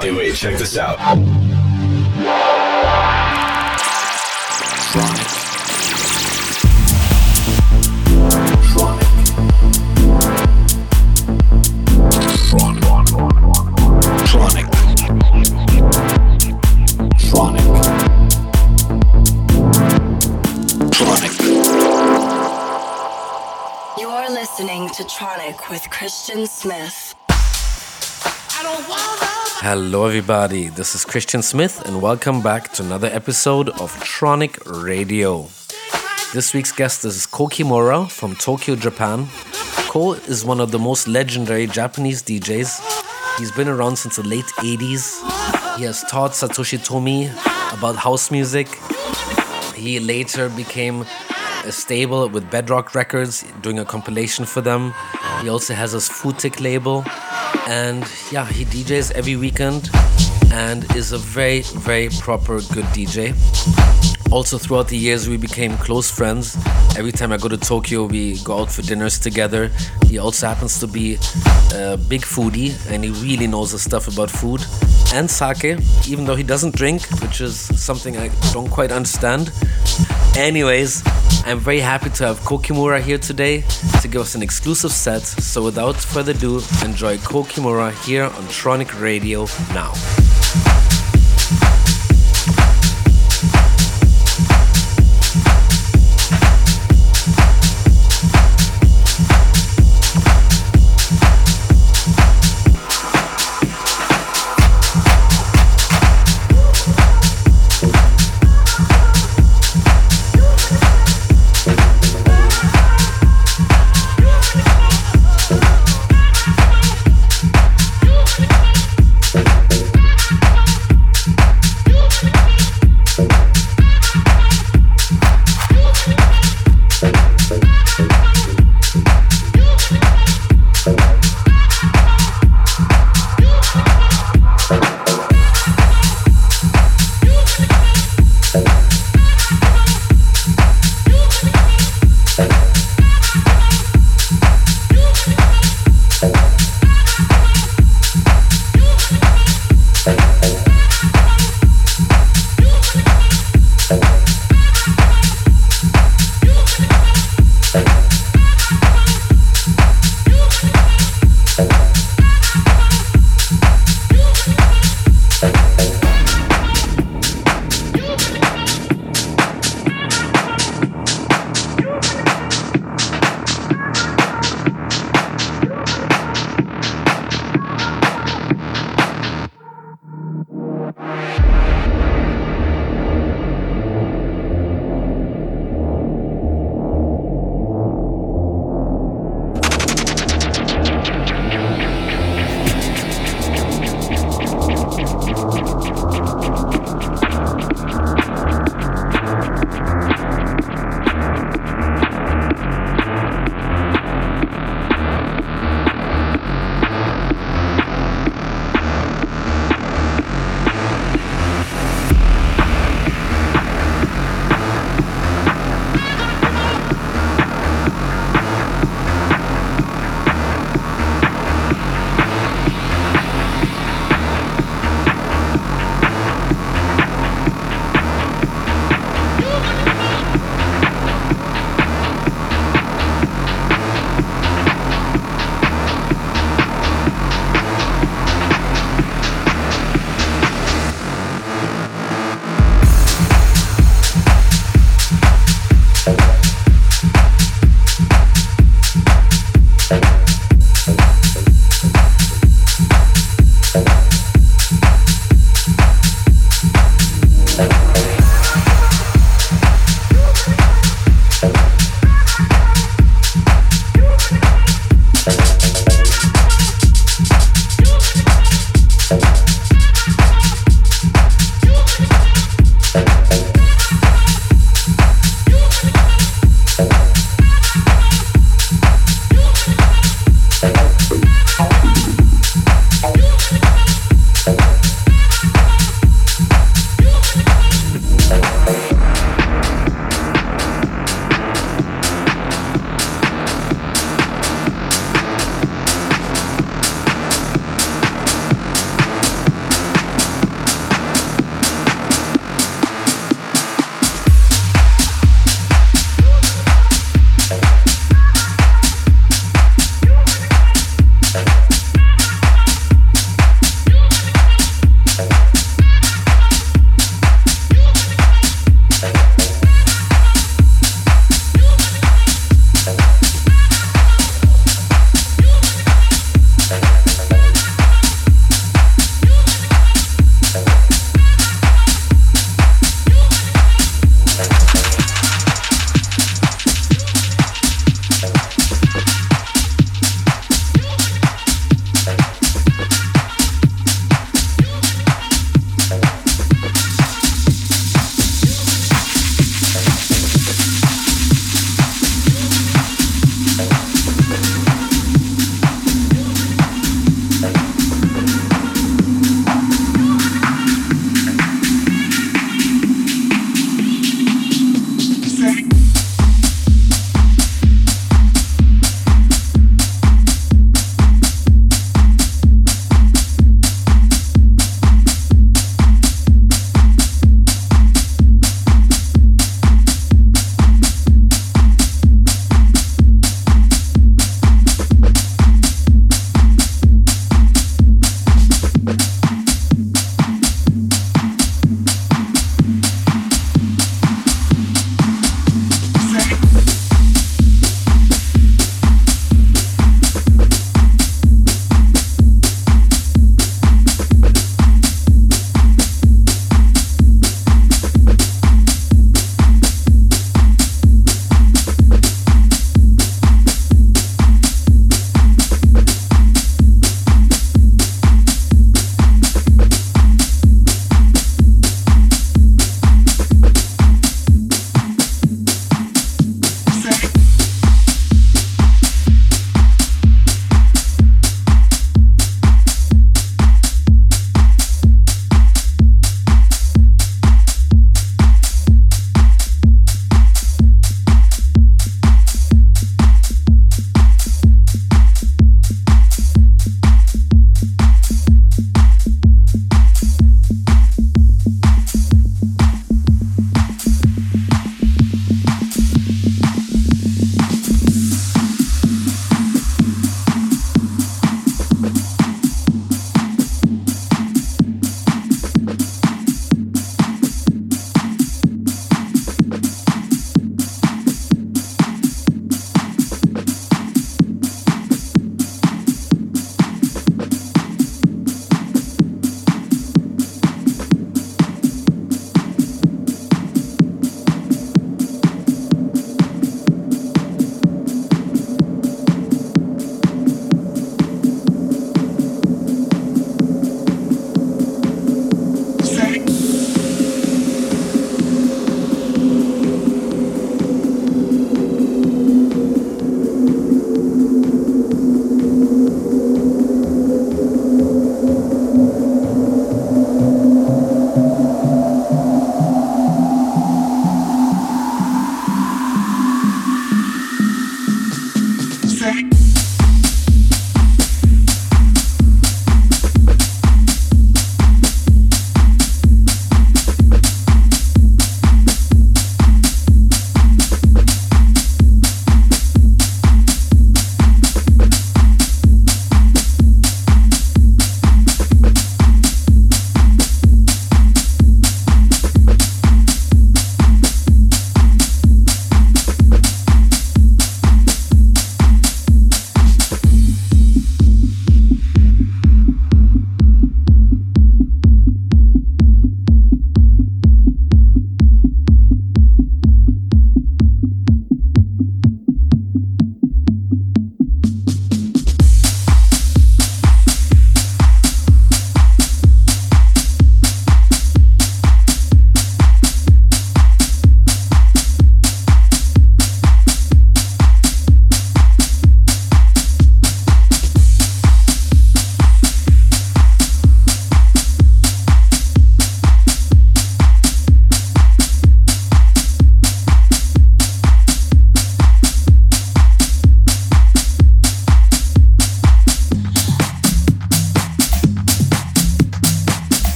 Hey, 0.00 0.10
wait, 0.10 0.34
check 0.34 0.56
this 0.56 0.78
out. 0.78 0.96
Tronic. 14.26 14.66
Tronic. 17.18 17.66
Tronic. 20.90 21.34
You 24.00 24.08
are 24.08 24.30
listening 24.30 24.88
to 24.88 25.02
Tronic 25.04 25.68
with 25.68 25.90
Christian 25.90 26.46
Smith. 26.46 27.14
Hello, 29.64 30.06
everybody. 30.06 30.70
This 30.70 30.96
is 30.96 31.04
Christian 31.04 31.40
Smith, 31.40 31.86
and 31.86 32.02
welcome 32.02 32.42
back 32.42 32.72
to 32.72 32.82
another 32.82 33.06
episode 33.06 33.68
of 33.68 33.94
Tronic 34.02 34.58
Radio. 34.82 35.42
This 36.34 36.52
week's 36.52 36.72
guest 36.72 37.04
is 37.04 37.26
Ko 37.26 37.46
Kimura 37.46 38.10
from 38.10 38.34
Tokyo, 38.34 38.74
Japan. 38.74 39.28
Ko 39.86 40.14
is 40.14 40.44
one 40.44 40.58
of 40.58 40.72
the 40.72 40.80
most 40.80 41.06
legendary 41.06 41.68
Japanese 41.68 42.24
DJs. 42.24 43.38
He's 43.38 43.52
been 43.52 43.68
around 43.68 43.94
since 43.98 44.16
the 44.16 44.24
late 44.24 44.50
80s. 44.58 45.22
He 45.78 45.84
has 45.84 46.02
taught 46.10 46.32
Satoshi 46.32 46.78
Tomiie 46.80 47.30
about 47.72 47.94
house 47.94 48.32
music. 48.32 48.66
He 49.76 50.00
later 50.00 50.48
became 50.48 51.06
a 51.64 51.72
stable 51.72 52.28
with 52.28 52.50
Bedrock 52.50 52.94
Records, 52.94 53.44
doing 53.60 53.78
a 53.78 53.84
compilation 53.84 54.44
for 54.44 54.60
them. 54.60 54.94
He 55.42 55.48
also 55.48 55.74
has 55.74 55.92
his 55.92 56.08
Futic 56.08 56.60
label. 56.60 57.04
And 57.68 58.04
yeah, 58.30 58.46
he 58.46 58.64
DJs 58.64 59.12
every 59.12 59.36
weekend 59.36 59.90
and 60.52 60.84
is 60.96 61.12
a 61.12 61.18
very, 61.18 61.60
very 61.60 62.08
proper 62.08 62.60
good 62.72 62.86
DJ. 62.86 63.34
Also, 64.32 64.56
throughout 64.56 64.88
the 64.88 64.96
years, 64.96 65.28
we 65.28 65.36
became 65.36 65.76
close 65.76 66.10
friends. 66.10 66.56
Every 66.96 67.12
time 67.12 67.32
I 67.32 67.36
go 67.36 67.48
to 67.48 67.58
Tokyo, 67.58 68.06
we 68.06 68.38
go 68.42 68.60
out 68.60 68.72
for 68.72 68.80
dinners 68.80 69.18
together. 69.18 69.70
He 70.06 70.16
also 70.16 70.46
happens 70.46 70.80
to 70.80 70.86
be 70.86 71.18
a 71.74 71.98
big 72.08 72.22
foodie 72.22 72.72
and 72.90 73.04
he 73.04 73.10
really 73.10 73.46
knows 73.46 73.72
the 73.72 73.78
stuff 73.78 74.08
about 74.08 74.30
food 74.30 74.64
and 75.12 75.30
sake, 75.30 75.78
even 76.08 76.24
though 76.24 76.34
he 76.34 76.42
doesn't 76.42 76.74
drink, 76.74 77.02
which 77.20 77.42
is 77.42 77.54
something 77.78 78.16
I 78.16 78.30
don't 78.54 78.70
quite 78.70 78.90
understand. 78.90 79.52
Anyways, 80.34 81.02
I'm 81.44 81.58
very 81.58 81.80
happy 81.80 82.08
to 82.08 82.26
have 82.28 82.40
Ko 82.40 82.56
Kimura 82.56 83.02
here 83.02 83.18
today 83.18 83.64
to 84.00 84.08
give 84.08 84.22
us 84.22 84.34
an 84.34 84.42
exclusive 84.42 84.92
set. 84.92 85.24
So, 85.24 85.62
without 85.62 85.96
further 85.96 86.32
ado, 86.32 86.62
enjoy 86.82 87.18
Ko 87.18 87.42
Kimura 87.42 87.92
here 88.06 88.24
on 88.24 88.44
Tronic 88.48 88.98
Radio 88.98 89.44
now. 89.74 89.92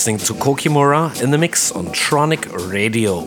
listening 0.00 0.16
to 0.16 0.32
Ko 0.32 0.54
Kimura 0.54 1.22
in 1.22 1.30
the 1.30 1.36
mix 1.36 1.70
on 1.72 1.84
Tronic 1.88 2.48
Radio. 2.72 3.26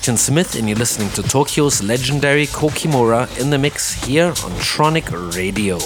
Christian 0.00 0.16
Smith, 0.16 0.54
and 0.54 0.66
you're 0.66 0.78
listening 0.78 1.10
to 1.10 1.22
Tokyo's 1.22 1.82
legendary 1.82 2.46
Ko 2.46 2.68
Kimura 2.68 3.28
in 3.38 3.50
the 3.50 3.58
mix 3.58 3.92
here 3.92 4.28
on 4.28 4.52
Tronic 4.62 5.10
Radio. 5.36 5.76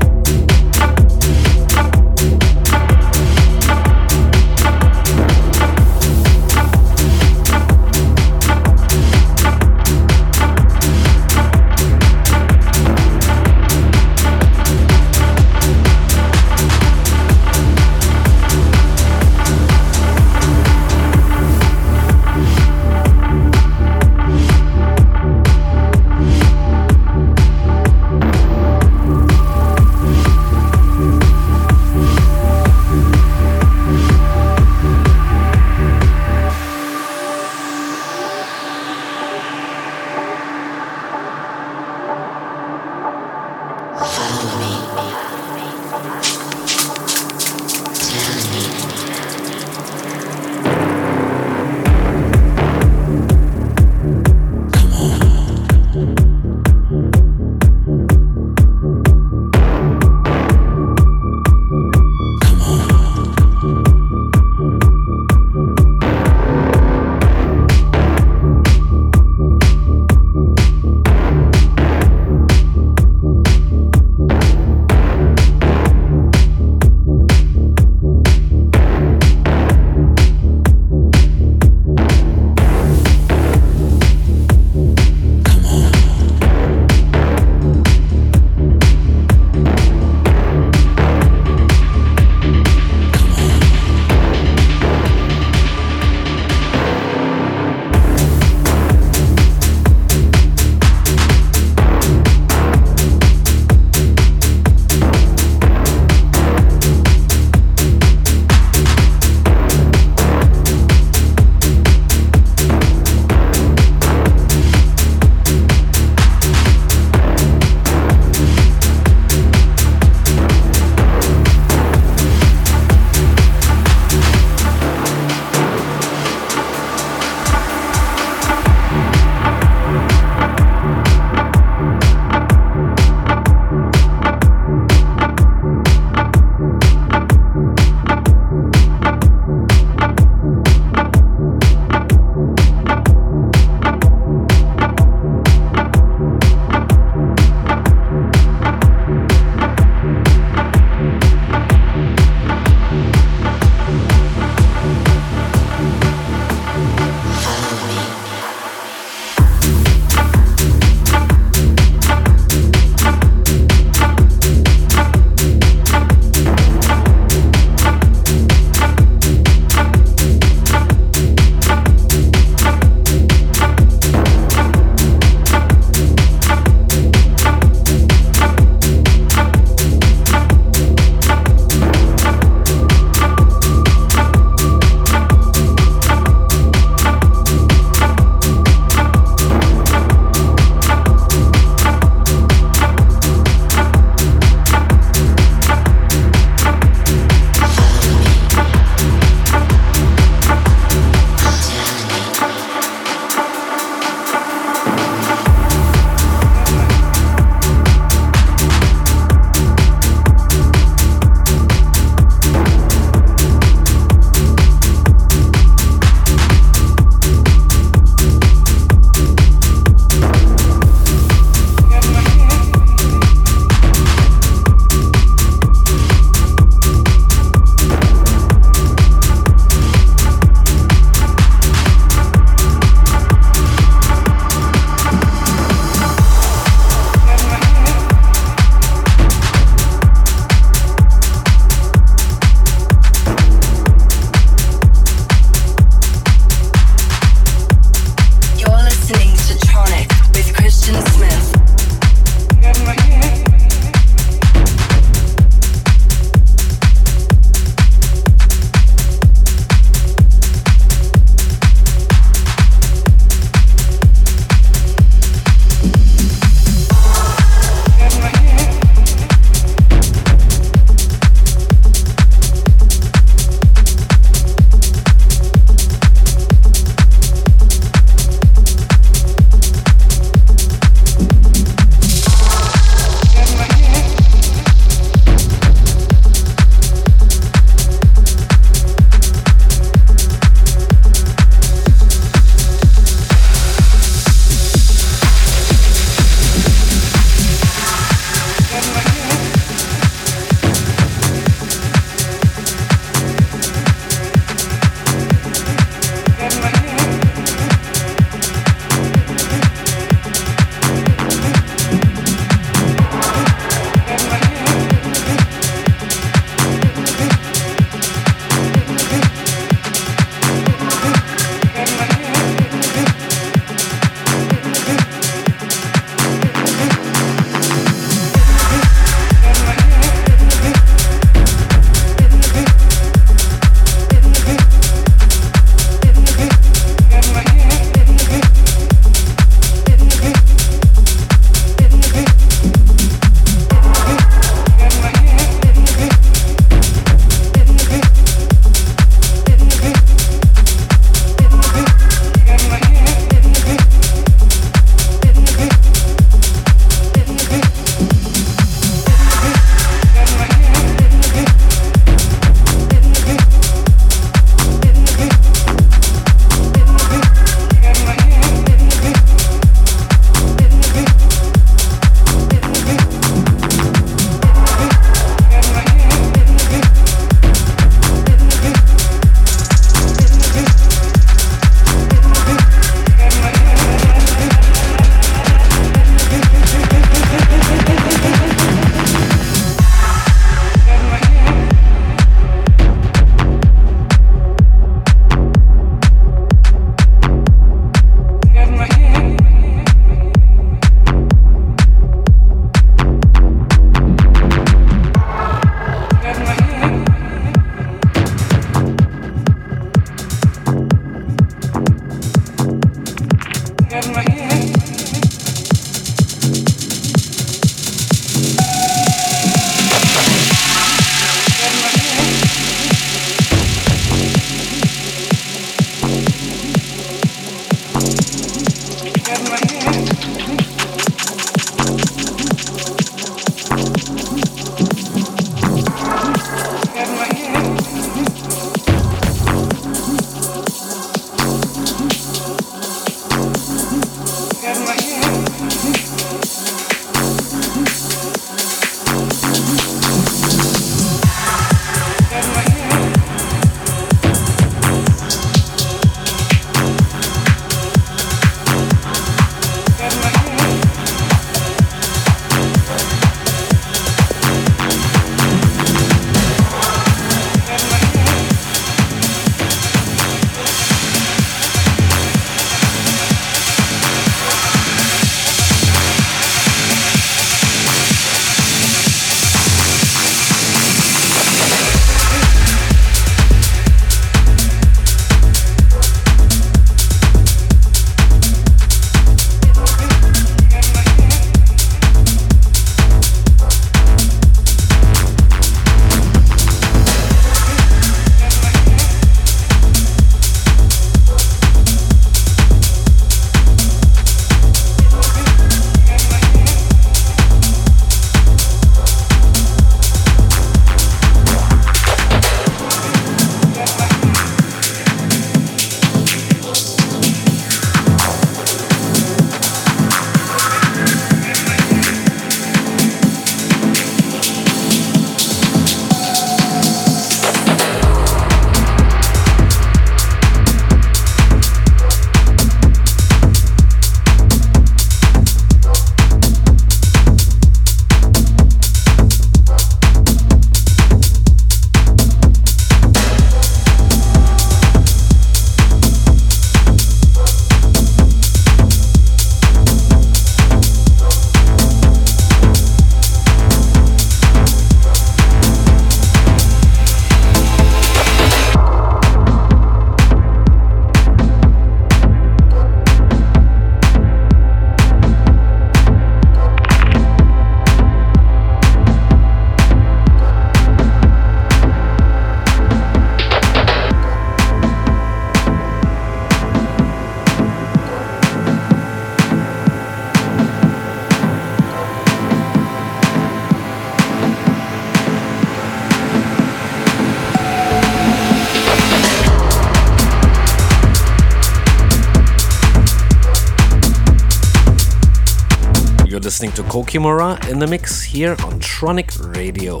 Listening 596.64 596.86
to 596.86 596.90
Ko 596.90 597.02
Kimura 597.02 597.68
in 597.68 597.78
the 597.78 597.86
mix 597.86 598.22
here 598.22 598.52
on 598.52 598.80
Tronic 598.80 599.54
Radio. 599.54 600.00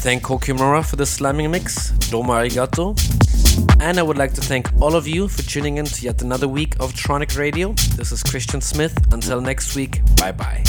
Thank 0.00 0.22
Ko 0.22 0.38
Kimura 0.38 0.82
for 0.82 0.96
the 0.96 1.04
slamming 1.04 1.50
mix. 1.50 1.90
Domo 2.10 2.32
arigato. 2.32 2.96
And 3.82 3.98
I 3.98 4.02
would 4.02 4.16
like 4.16 4.32
to 4.32 4.40
thank 4.40 4.66
all 4.80 4.96
of 4.96 5.06
you 5.06 5.28
for 5.28 5.42
tuning 5.42 5.76
in 5.76 5.84
to 5.84 6.02
yet 6.02 6.22
another 6.22 6.48
week 6.48 6.74
of 6.80 6.94
Tronic 6.94 7.36
Radio. 7.36 7.74
This 7.96 8.10
is 8.10 8.22
Christian 8.22 8.62
Smith. 8.62 8.96
Until 9.12 9.42
next 9.42 9.76
week, 9.76 10.00
bye 10.16 10.32
bye. 10.32 10.64